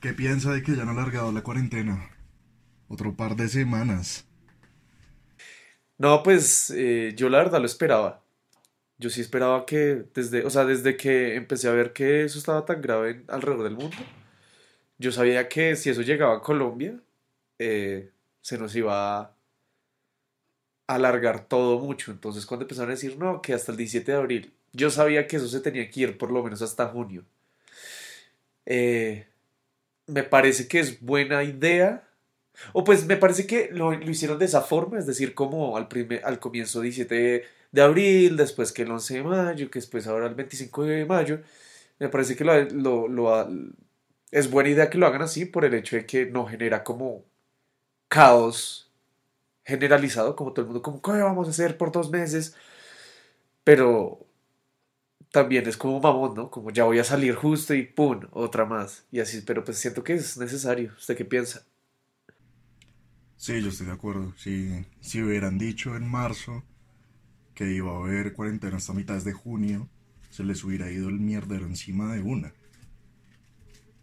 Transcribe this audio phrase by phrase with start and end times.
[0.00, 2.10] ¿Qué piensa de que ya han alargado la cuarentena?
[2.88, 4.26] Otro par de semanas.
[5.98, 8.22] No, pues eh, yo la verdad lo esperaba.
[8.98, 12.64] Yo sí esperaba que desde, o sea, desde que empecé a ver que eso estaba
[12.64, 13.96] tan grave alrededor del mundo,
[14.98, 16.98] yo sabía que si eso llegaba a Colombia,
[17.58, 18.10] eh,
[18.40, 19.34] se nos iba a
[20.86, 22.10] alargar todo mucho.
[22.10, 25.36] Entonces cuando empezaron a decir, no, que hasta el 17 de abril, yo sabía que
[25.36, 27.24] eso se tenía que ir por lo menos hasta junio.
[28.66, 29.29] Eh,
[30.10, 32.04] me parece que es buena idea.
[32.74, 35.88] O pues me parece que lo, lo hicieron de esa forma, es decir, como al,
[35.88, 40.26] primer, al comienzo 17 de, abril, después que el 11 de mayo, que después ahora
[40.28, 41.40] el 25 de mayo.
[42.00, 43.48] Me parece que lo, lo-
[44.30, 47.24] es buena idea que lo hagan así por el hecho de que no genera como
[48.08, 48.90] caos
[49.64, 52.56] generalizado, como todo el mundo, como, ¿qué vamos a hacer por dos meses?
[53.64, 54.26] Pero
[55.30, 56.50] también es como mamón, ¿no?
[56.50, 58.20] Como ya voy a salir justo y ¡pum!
[58.32, 59.06] Otra más.
[59.12, 60.92] Y así, pero pues siento que es necesario.
[60.96, 61.64] ¿Usted qué piensa?
[63.36, 64.34] Sí, yo estoy de acuerdo.
[64.36, 66.64] Si, si hubieran dicho en marzo
[67.54, 69.88] que iba a haber cuarentena hasta mitad de junio,
[70.30, 72.52] se les hubiera ido el mierdero encima de una.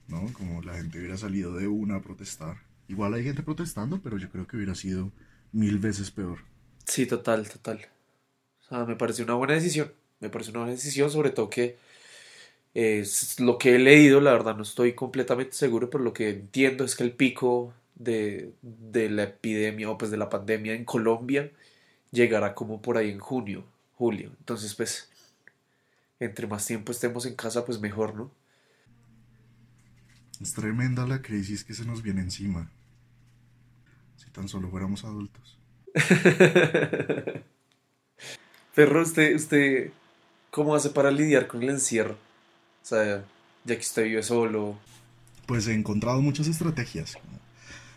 [0.08, 0.32] ¿No?
[0.34, 2.58] Como la gente hubiera salido de una a protestar.
[2.88, 5.12] Igual hay gente protestando, pero yo creo que hubiera sido
[5.52, 6.40] mil veces peor.
[6.86, 7.86] Sí, total, total.
[8.62, 9.92] O sea, me parece una buena decisión.
[10.20, 11.78] Me parece una buena decisión, sobre todo que
[12.74, 16.84] es lo que he leído, la verdad no estoy completamente seguro, pero lo que entiendo
[16.84, 21.52] es que el pico de, de la epidemia o pues de la pandemia en Colombia
[22.12, 23.66] llegará como por ahí en junio,
[23.96, 24.32] julio.
[24.40, 25.10] Entonces, pues,
[26.20, 28.32] entre más tiempo estemos en casa, pues mejor, ¿no?
[30.42, 32.72] Es tremenda la crisis que se nos viene encima.
[34.18, 35.58] Si tan solo fuéramos adultos.
[38.76, 39.92] Perro, usted, usted,
[40.58, 42.16] ¿cómo hace para lidiar con el encierro?
[42.16, 43.24] O sea,
[43.64, 44.76] ya que usted vive solo.
[45.46, 47.16] Pues he encontrado muchas estrategias.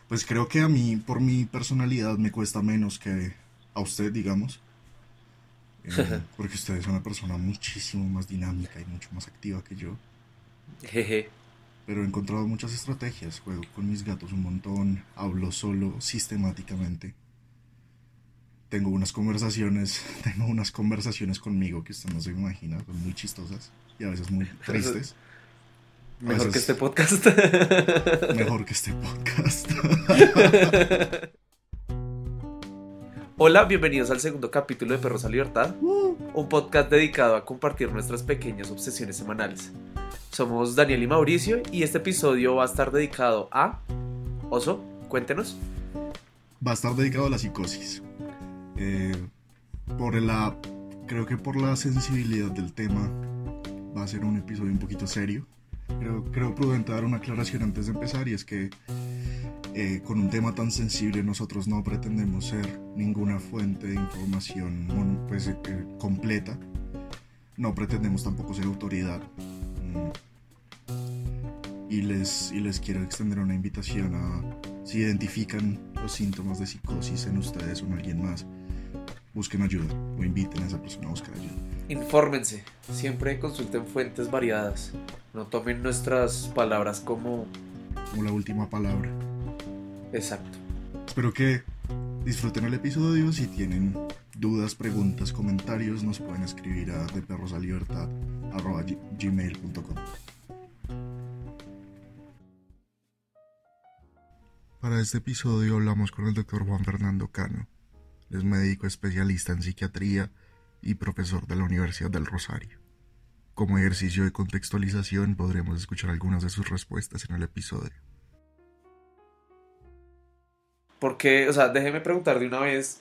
[0.09, 3.33] Pues creo que a mí, por mi personalidad, me cuesta menos que
[3.73, 4.61] a usted, digamos.
[5.85, 9.97] Eh, porque usted es una persona muchísimo más dinámica y mucho más activa que yo.
[10.83, 11.31] Jeje.
[11.87, 13.41] Pero he encontrado muchas estrategias.
[13.41, 15.03] Juego con mis gatos un montón.
[15.17, 17.15] Hablo solo sistemáticamente.
[18.71, 23.73] Tengo unas conversaciones, tengo unas conversaciones conmigo que usted no se imagina, son muy chistosas
[23.99, 25.17] y a veces muy tristes.
[26.21, 27.27] A Mejor que este podcast.
[28.37, 29.73] Mejor que este podcast.
[33.39, 38.23] Hola, bienvenidos al segundo capítulo de Perros a Libertad, un podcast dedicado a compartir nuestras
[38.23, 39.73] pequeñas obsesiones semanales.
[40.31, 43.81] Somos Daniel y Mauricio y este episodio va a estar dedicado a...
[44.49, 45.57] Oso, cuéntenos.
[46.65, 48.03] Va a estar dedicado a la psicosis.
[48.81, 49.15] Eh,
[49.99, 50.57] por la.
[51.07, 53.11] Creo que por la sensibilidad del tema,
[53.97, 55.47] va a ser un episodio un poquito serio.
[55.99, 58.71] Creo, creo prudente dar una aclaración antes de empezar y es que
[59.75, 65.49] eh, con un tema tan sensible nosotros no pretendemos ser ninguna fuente de información pues,
[65.49, 65.57] eh,
[65.99, 66.59] completa.
[67.57, 69.21] No pretendemos tampoco ser autoridad.
[69.93, 70.11] Mm.
[71.91, 74.43] Y les, y les quiero extender una invitación a
[74.85, 78.47] si identifican los síntomas de psicosis en ustedes o en alguien más,
[79.35, 81.57] busquen ayuda o inviten a esa persona a buscar ayuda.
[81.89, 84.93] Infórmense, siempre consulten fuentes variadas.
[85.35, 87.47] No tomen nuestras palabras como...
[88.11, 89.11] Como la última palabra.
[90.13, 90.59] Exacto.
[91.07, 91.63] Espero que
[92.25, 93.33] disfruten el episodio.
[93.33, 93.97] Si tienen
[94.37, 99.97] dudas, preguntas, comentarios, nos pueden escribir a deperrosalibertad.gmail.com
[104.81, 107.69] Para este episodio hablamos con el doctor Juan Fernando Cano.
[108.31, 110.31] Es médico especialista en psiquiatría
[110.83, 112.79] y profesor de la Universidad del Rosario.
[113.55, 117.93] Como ejercicio de contextualización podremos escuchar algunas de sus respuestas en el episodio.
[121.01, 123.01] Porque, o sea, déjeme preguntar de una vez,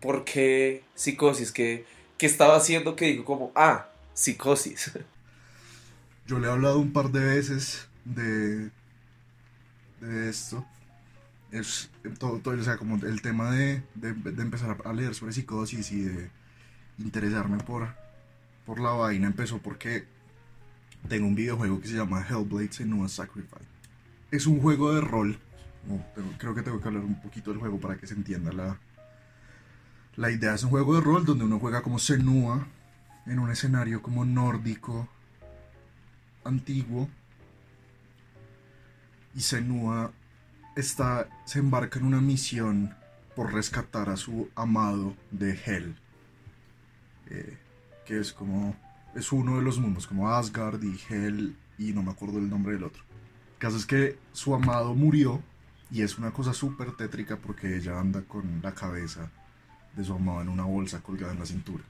[0.00, 1.52] ¿por qué psicosis?
[1.52, 1.84] ¿Qué,
[2.16, 4.92] qué estaba haciendo que dijo como, ah, psicosis?
[6.26, 8.70] Yo le he hablado un par de veces de,
[10.00, 10.66] de esto.
[11.50, 14.08] Es todo, todo, o sea, como el tema de, de,
[14.42, 16.30] empezar a leer sobre psicosis y de
[16.98, 17.94] interesarme por,
[18.64, 20.04] por la vaina empezó porque
[21.08, 23.64] tengo un videojuego que se llama Hellblade Senua's Sacrifice.
[24.30, 25.38] Es un juego de rol.
[26.14, 28.78] Tengo- creo que tengo que hablar un poquito del juego para que se entienda la,
[30.16, 30.54] la idea.
[30.54, 32.66] Es un juego de rol donde uno juega como Senua
[33.26, 35.08] en un escenario como nórdico
[36.44, 37.08] antiguo
[39.34, 40.10] y Senua
[40.76, 42.94] está, se embarca en una misión
[43.34, 45.96] por rescatar a su amado de Hel,
[47.28, 47.58] eh,
[48.04, 48.76] que es como,
[49.14, 52.74] es uno de los mundos, como Asgard y Hel, y no me acuerdo el nombre
[52.74, 53.02] del otro.
[53.54, 55.42] El caso es que su amado murió
[55.90, 59.30] y es una cosa súper tétrica porque ella anda con la cabeza
[59.94, 61.84] de su amado en una bolsa colgada en la cintura.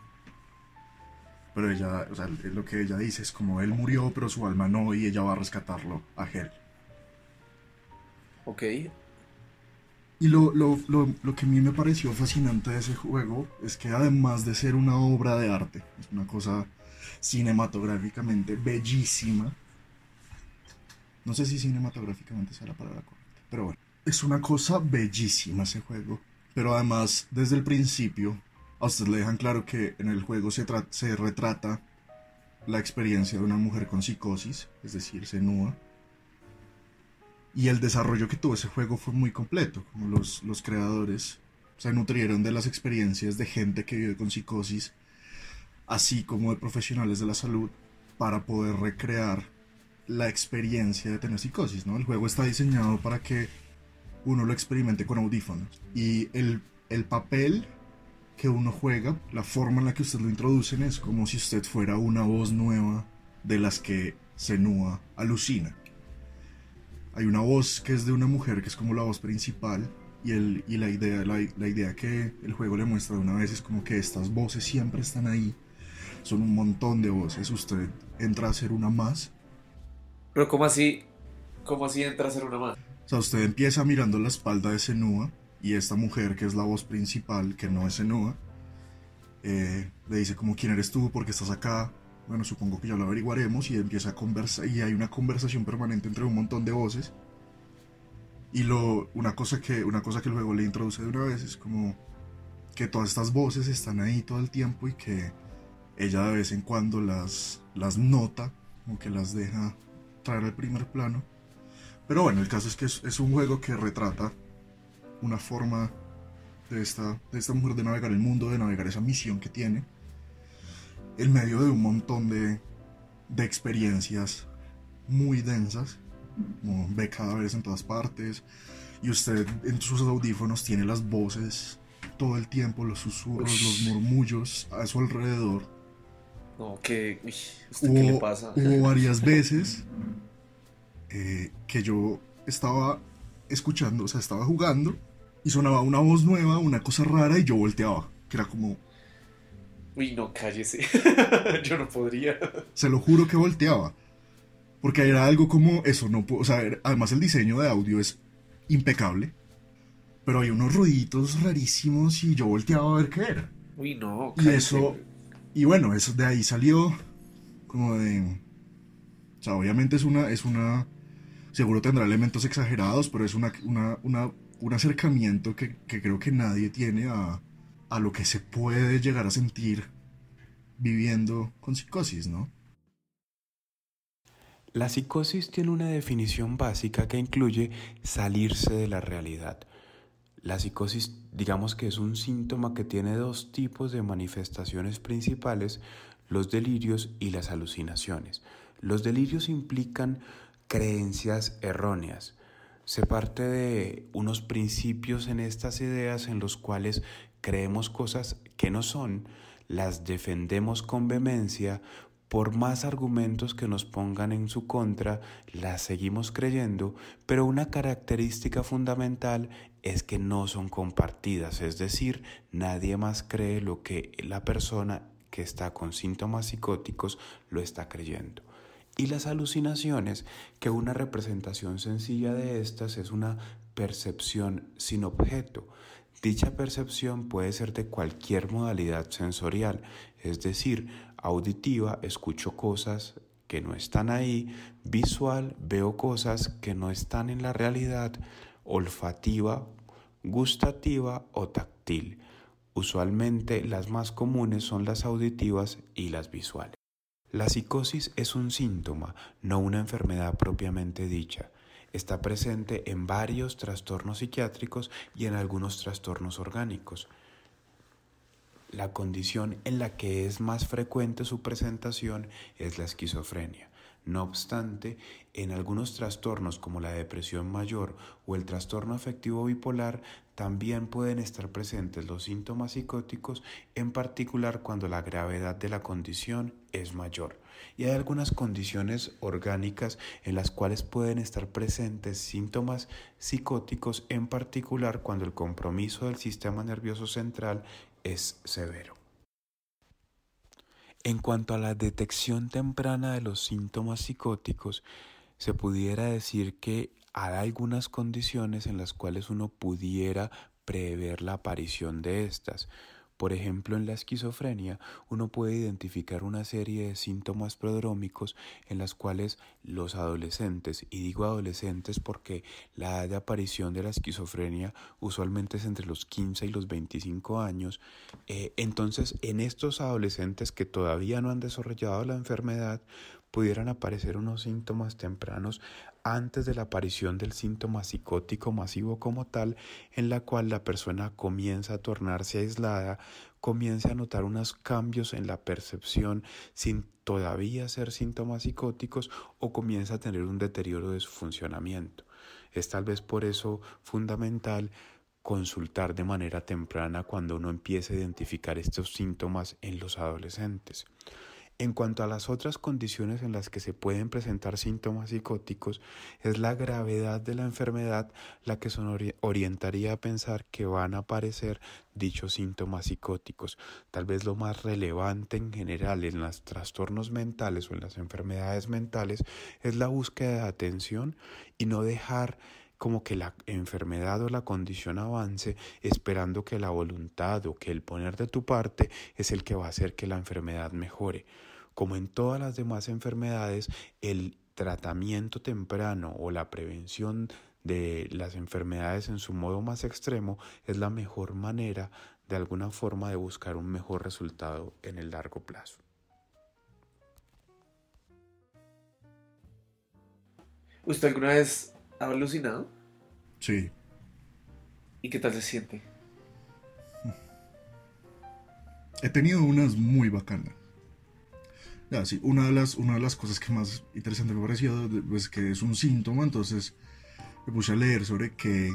[1.55, 4.69] Pero ella, o sea, lo que ella dice es como él murió, pero su alma
[4.69, 6.50] no, y ella va a rescatarlo a Hel.
[8.46, 8.62] Ok.
[10.19, 13.76] Y lo, lo, lo, lo, que a mí me pareció fascinante de ese juego es
[13.76, 16.66] que además de ser una obra de arte, es una cosa
[17.20, 19.52] cinematográficamente bellísima.
[21.26, 23.78] No sé si cinematográficamente sea la palabra correcta, pero bueno.
[24.06, 26.20] Es una cosa bellísima ese juego.
[26.54, 28.40] Pero además, desde el principio,
[28.78, 31.82] a usted le dejan claro que en el juego se, se retrata
[32.66, 35.76] la experiencia de una mujer con psicosis, es decir, Senua.
[37.56, 39.82] Y el desarrollo que tuvo ese juego fue muy completo.
[39.99, 41.38] Los, los creadores
[41.79, 44.93] se nutrieron de las experiencias de gente que vive con psicosis,
[45.87, 47.70] así como de profesionales de la salud,
[48.19, 49.43] para poder recrear
[50.06, 51.87] la experiencia de tener psicosis.
[51.87, 51.97] ¿no?
[51.97, 53.49] El juego está diseñado para que
[54.26, 55.81] uno lo experimente con audífonos.
[55.94, 56.61] Y el,
[56.91, 57.67] el papel
[58.37, 61.64] que uno juega, la forma en la que usted lo introducen es como si usted
[61.64, 63.06] fuera una voz nueva
[63.44, 65.75] de las que Senua alucina.
[67.16, 69.88] Hay una voz que es de una mujer que es como la voz principal
[70.22, 73.34] y, el, y la, idea, la, la idea que el juego le muestra de una
[73.34, 75.54] vez es como que estas voces siempre están ahí.
[76.22, 77.50] Son un montón de voces.
[77.50, 79.32] Usted entra a ser una más.
[80.34, 81.04] Pero ¿cómo así?
[81.64, 82.76] ¿Cómo así entra a ser una más?
[83.06, 85.30] O sea, usted empieza mirando la espalda de Senua
[85.62, 88.36] y esta mujer, que es la voz principal, que no es Senua,
[89.42, 91.92] eh, le dice como quién eres tú, por qué estás acá.
[92.28, 96.08] Bueno, supongo que ya lo averiguaremos y empieza a conversar y hay una conversación permanente
[96.08, 97.12] entre un montón de voces.
[98.52, 101.56] Y lo, una, cosa que, una cosa que luego le introduce de una vez es
[101.56, 101.96] como
[102.75, 105.32] que todas estas voces están ahí todo el tiempo y que
[105.96, 108.52] ella de vez en cuando las, las nota,
[108.84, 109.76] como que las deja
[110.23, 111.23] traer al primer plano
[112.06, 114.32] pero bueno, el caso es que es, un juego que retrata
[115.23, 115.90] una forma
[116.70, 119.84] de esta, de esta mujer de navegar el mundo, de navegar esa misión que tiene,
[121.18, 122.60] en medio de un montón de,
[123.28, 124.46] de experiencias
[125.08, 125.98] muy densas,
[126.60, 128.42] como ve cadáveres en todas partes,
[129.02, 131.78] y usted en sus audífonos tiene las voces
[132.18, 135.62] todo el tiempo, los susurros, los murmullos a su alrededor.
[136.58, 137.20] No, que,
[137.80, 138.52] ¿qué le pasa?
[138.56, 139.84] Hubo varias veces
[141.10, 142.98] eh, que yo estaba
[143.48, 144.96] escuchando, o sea, estaba jugando
[145.44, 148.76] y sonaba una voz nueva, una cosa rara y yo volteaba, que era como...
[149.96, 150.87] Uy, no, cállese.
[151.64, 152.38] yo no podría.
[152.75, 153.94] Se lo juro que volteaba.
[154.81, 158.20] Porque era algo como eso, no puedo, o sea, además el diseño de audio es
[158.69, 159.34] impecable.
[160.25, 163.50] Pero hay unos ruiditos rarísimos y yo volteaba a ver qué era.
[163.76, 164.34] Uy, no.
[164.37, 164.52] Cállese.
[164.52, 164.96] Y eso,
[165.54, 166.96] y bueno, eso de ahí salió
[167.66, 168.40] como de...
[169.40, 170.87] O sea, obviamente es una, es una
[171.56, 173.50] Seguro tendrá elementos exagerados, pero es una,
[174.02, 177.40] un acercamiento que, creo que nadie tiene a,
[177.88, 179.85] a lo que se puede llegar a sentir
[180.79, 182.50] viviendo con psicosis, ¿no?
[184.73, 187.71] La psicosis tiene una definición básica que incluye
[188.03, 189.61] salirse de la realidad.
[190.43, 195.81] La psicosis digamos que es un síntoma que tiene dos tipos de manifestaciones principales,
[196.29, 198.43] los delirios y las alucinaciones.
[198.81, 200.21] Los delirios implican
[200.67, 202.35] creencias erróneas.
[202.87, 207.02] Se parte de unos principios en estas ideas en los cuales
[207.47, 209.29] creemos cosas que no son,
[209.69, 211.81] las defendemos con vehemencia,
[212.29, 215.21] por más argumentos que nos pongan en su contra,
[215.53, 219.49] las seguimos creyendo, pero una característica fundamental
[219.83, 225.43] es que no son compartidas, es decir, nadie más cree lo que la persona que
[225.43, 227.17] está con síntomas psicóticos
[227.49, 228.43] lo está creyendo
[228.97, 230.25] y las alucinaciones,
[230.59, 233.37] que una representación sencilla de estas es una
[233.75, 235.69] percepción sin objeto.
[236.23, 239.82] Dicha percepción puede ser de cualquier modalidad sensorial,
[240.23, 244.54] es decir, auditiva, escucho cosas que no están ahí,
[244.85, 248.12] visual, veo cosas que no están en la realidad,
[248.64, 249.68] olfativa,
[250.25, 252.18] gustativa o táctil.
[252.75, 256.75] Usualmente las más comunes son las auditivas y las visuales.
[257.30, 261.50] La psicosis es un síntoma, no una enfermedad propiamente dicha.
[261.97, 267.09] Está presente en varios trastornos psiquiátricos y en algunos trastornos orgánicos.
[268.71, 273.71] La condición en la que es más frecuente su presentación es la esquizofrenia.
[274.05, 274.99] No obstante,
[275.33, 280.03] en algunos trastornos como la depresión mayor o el trastorno afectivo bipolar
[280.35, 283.43] también pueden estar presentes los síntomas psicóticos,
[283.75, 287.38] en particular cuando la gravedad de la condición es mayor.
[287.76, 295.02] Y hay algunas condiciones orgánicas en las cuales pueden estar presentes síntomas psicóticos, en particular
[295.02, 297.64] cuando el compromiso del sistema nervioso central
[298.04, 298.94] es severo.
[301.04, 304.82] En cuanto a la detección temprana de los síntomas psicóticos,
[305.38, 310.30] se pudiera decir que hay algunas condiciones en las cuales uno pudiera
[310.64, 312.68] prever la aparición de estas.
[313.16, 318.37] Por ejemplo, en la esquizofrenia uno puede identificar una serie de síntomas prodrómicos
[318.68, 322.44] en las cuales los adolescentes, y digo adolescentes porque
[322.75, 327.40] la edad de aparición de la esquizofrenia usualmente es entre los 15 y los 25
[327.40, 327.80] años,
[328.26, 332.82] eh, entonces en estos adolescentes que todavía no han desarrollado la enfermedad,
[333.30, 335.61] pudieran aparecer unos síntomas tempranos
[336.14, 339.56] antes de la aparición del síntoma psicótico masivo como tal,
[339.92, 342.98] en la cual la persona comienza a tornarse aislada,
[343.40, 346.22] comienza a notar unos cambios en la percepción
[346.54, 352.04] sin todavía ser síntomas psicóticos o comienza a tener un deterioro de su funcionamiento.
[352.52, 354.70] Es tal vez por eso fundamental
[355.22, 360.86] consultar de manera temprana cuando uno empiece a identificar estos síntomas en los adolescentes.
[361.58, 365.80] En cuanto a las otras condiciones en las que se pueden presentar síntomas psicóticos,
[366.20, 368.12] es la gravedad de la enfermedad
[368.44, 368.82] la que se
[369.20, 371.58] orientaría a pensar que van a aparecer
[371.94, 373.56] dichos síntomas psicóticos.
[373.90, 378.68] Tal vez lo más relevante en general en los trastornos mentales o en las enfermedades
[378.68, 379.25] mentales
[379.62, 381.16] es la búsqueda de atención
[381.56, 382.36] y no dejar
[382.76, 387.80] como que la enfermedad o la condición avance esperando que la voluntad o que el
[387.80, 391.25] poner de tu parte es el que va a hacer que la enfermedad mejore.
[391.76, 393.68] Como en todas las demás enfermedades,
[394.00, 397.28] el tratamiento temprano o la prevención
[397.64, 401.90] de las enfermedades en su modo más extremo es la mejor manera
[402.30, 405.83] de alguna forma de buscar un mejor resultado en el largo plazo.
[410.87, 412.71] ¿Usted alguna vez ¿Ha alucinado?
[413.38, 413.71] Sí.
[415.02, 415.83] ¿Y qué tal se siente?
[419.02, 420.54] He tenido unas muy bacanas.
[421.90, 424.87] Ya, sí, una de las, una de las cosas que más interesante me ha parecido
[424.87, 426.75] es pues, que es un síntoma, entonces
[427.47, 428.75] me puse a leer sobre qué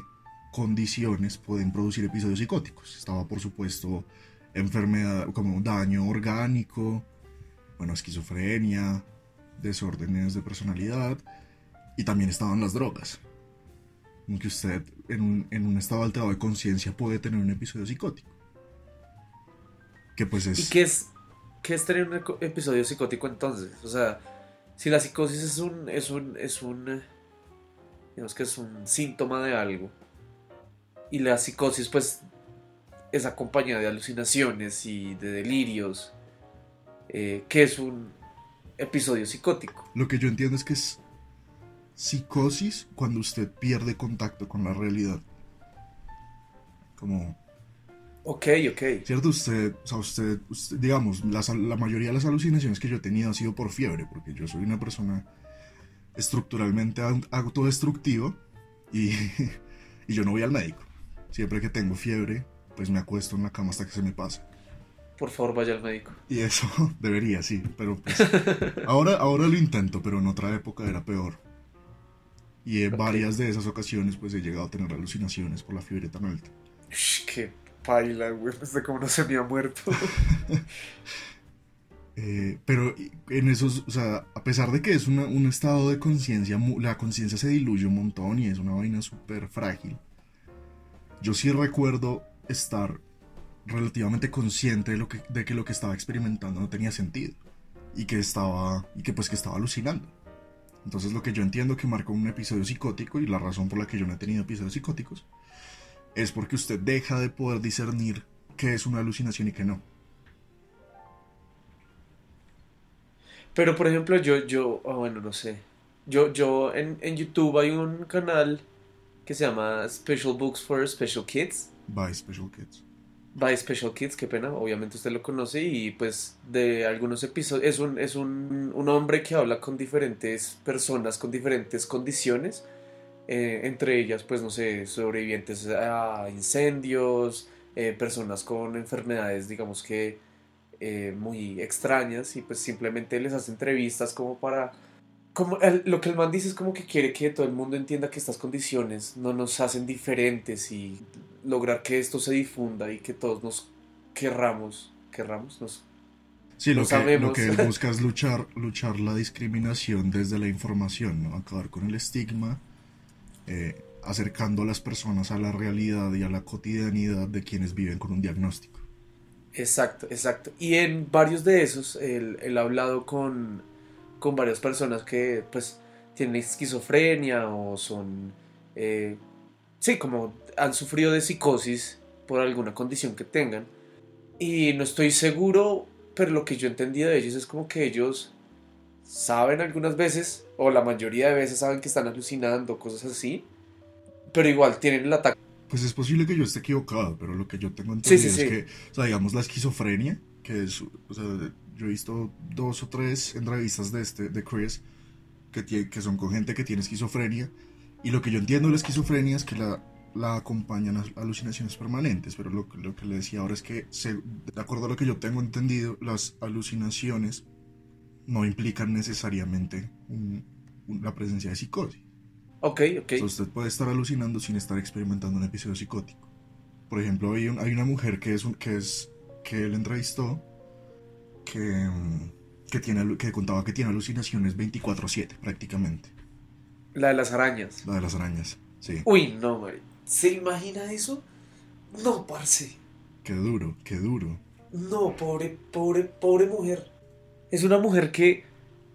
[0.52, 2.98] condiciones pueden producir episodios psicóticos.
[2.98, 4.06] Estaba, por supuesto,
[4.54, 7.04] enfermedad como daño orgánico,
[7.78, 9.04] bueno, esquizofrenia,
[9.62, 11.18] desórdenes de personalidad,
[11.98, 13.20] y también estaban las drogas.
[14.40, 18.30] Que usted, en un, en un estado alterado de conciencia, puede tener un episodio psicótico.
[20.16, 20.60] Que pues es.
[20.60, 21.08] ¿Y qué es,
[21.62, 23.72] qué es tener un episodio psicótico entonces?
[23.84, 24.20] O sea,
[24.76, 25.90] si la psicosis es un.
[25.90, 26.38] es un.
[26.38, 27.04] es un.
[28.16, 29.90] digamos que es un síntoma de algo.
[31.12, 32.22] Y la psicosis, pues.
[33.12, 36.14] es acompañada de alucinaciones y de delirios.
[37.10, 38.12] Eh, ¿Qué es un
[38.78, 39.90] episodio psicótico?
[39.94, 41.00] Lo que yo entiendo es que es
[41.94, 45.22] psicosis cuando usted pierde contacto con la realidad.
[46.96, 47.38] Como...
[48.24, 49.04] Ok, ok.
[49.04, 49.30] ¿Cierto?
[49.30, 50.40] Usted, o sea, usted,
[50.78, 54.08] digamos, la, la, mayoría de las alucinaciones que yo he tenido ha sido por fiebre,
[54.12, 55.26] porque yo soy una persona
[56.16, 57.02] estructuralmente
[57.32, 58.36] autodestructiva
[58.94, 59.10] y,
[60.08, 60.84] y yo no voy al médico.
[61.32, 64.42] Siempre que tengo fiebre, pues me acuesto en la cama hasta que se me pase.
[65.18, 66.12] Por favor, vaya al médico.
[66.30, 66.68] Y eso
[67.00, 68.18] debería, sí, pero pues,
[68.88, 71.40] ahora, ahora lo intento, pero en otra época era peor.
[72.66, 76.10] Y en varias de esas ocasiones pues he llegado a tener alucinaciones por la fiebre
[76.10, 76.50] tan alta.
[77.26, 77.52] Qué
[77.84, 79.82] paila, güey, de cómo no se me ha muerto.
[82.18, 82.94] Eh, pero
[83.30, 87.38] en esos, o sea, a pesar de que es un estado de conciencia, la conciencia
[87.38, 89.98] se diluye un montón y es una vaina súper frágil.
[91.22, 93.00] Yo sí recuerdo estar
[93.66, 97.34] relativamente consciente de, lo que, de que lo que estaba experimentando no tenía sentido
[97.96, 100.08] y que estaba, y que pues que estaba alucinando.
[100.84, 103.88] Entonces lo que yo entiendo que marcó un episodio psicótico y la razón por la
[103.88, 105.26] que yo no he tenido episodios psicóticos
[106.16, 108.24] es porque usted deja de poder discernir
[108.58, 109.82] qué es una alucinación y qué no.
[113.54, 115.58] Pero por ejemplo yo, yo, oh, bueno, no sé.
[116.06, 118.62] Yo, yo en, en YouTube hay un canal
[119.26, 121.70] que se llama Special Books for Special Kids.
[121.88, 122.84] By Special Kids
[123.34, 127.80] by Special Kids, qué pena, obviamente usted lo conoce y pues de algunos episodios es
[127.80, 132.66] un, es un, un hombre que habla con diferentes personas con diferentes condiciones,
[133.34, 140.20] eh, entre ellas pues no sé, sobrevivientes a incendios, eh, personas con enfermedades digamos que
[140.80, 144.72] eh, muy extrañas y pues simplemente les hace entrevistas como para
[145.34, 147.78] como el- lo que el man dice es como que quiere que todo el mundo
[147.78, 151.00] entienda que estas condiciones no nos hacen diferentes y
[151.46, 153.70] lograr que esto se difunda y que todos nos
[154.14, 155.84] querramos, querramos, nos
[156.58, 161.24] Sí, lo que, lo que él busca es luchar, luchar la discriminación desde la información,
[161.24, 161.36] ¿no?
[161.36, 162.60] Acabar con el estigma,
[163.48, 168.00] eh, acercando a las personas a la realidad y a la cotidianidad de quienes viven
[168.00, 168.80] con un diagnóstico.
[169.54, 170.52] Exacto, exacto.
[170.60, 173.64] Y en varios de esos, él, ha hablado con,
[174.20, 175.80] con varias personas que pues
[176.16, 178.34] tienen esquizofrenia o son,
[178.76, 179.18] eh,
[179.80, 183.66] sí, como han sufrido de psicosis por alguna condición que tengan.
[184.40, 188.34] Y no estoy seguro, pero lo que yo entendí de ellos es como que ellos
[189.12, 193.44] saben algunas veces, o la mayoría de veces saben que están alucinando, cosas así,
[194.34, 195.38] pero igual tienen el ataque.
[195.68, 198.42] Pues es posible que yo esté equivocado, pero lo que yo tengo Sí, entendido sí,
[198.42, 198.50] es sí.
[198.50, 201.24] que, o sea, digamos, la esquizofrenia, que es, o sea,
[201.76, 204.82] yo he visto dos o tres entrevistas de este, de Chris,
[205.52, 207.52] que, tie- que son con gente que tiene esquizofrenia,
[208.04, 209.84] y lo que yo entiendo de la esquizofrenia es que la,
[210.16, 214.14] la acompañan a- alucinaciones permanentes, pero lo, lo que le decía ahora es que, se-
[214.16, 217.44] de acuerdo a lo que yo tengo entendido, las alucinaciones
[218.32, 220.44] no implican necesariamente un-
[220.88, 222.02] un- la presencia de psicosis.
[222.62, 223.12] Ok, ok.
[223.14, 226.30] O sea, usted puede estar alucinando sin estar experimentando un episodio psicótico.
[226.90, 229.10] Por ejemplo, hay, un- hay una mujer que es que es
[229.44, 230.42] que él entrevistó
[231.46, 231.90] que,
[232.70, 236.10] que tiene que contaba que tiene alucinaciones 24/7 prácticamente,
[236.94, 237.86] La de las arañas.
[237.86, 238.58] la de las arañas.
[238.80, 239.80] Sí, Uy, no, Mari.
[240.06, 241.24] ¿Se imagina eso?
[242.04, 242.78] No, parce.
[243.24, 244.40] qué duro, qué duro.
[244.72, 246.92] No, pobre, pobre, pobre mujer.
[247.52, 248.46] Es una mujer que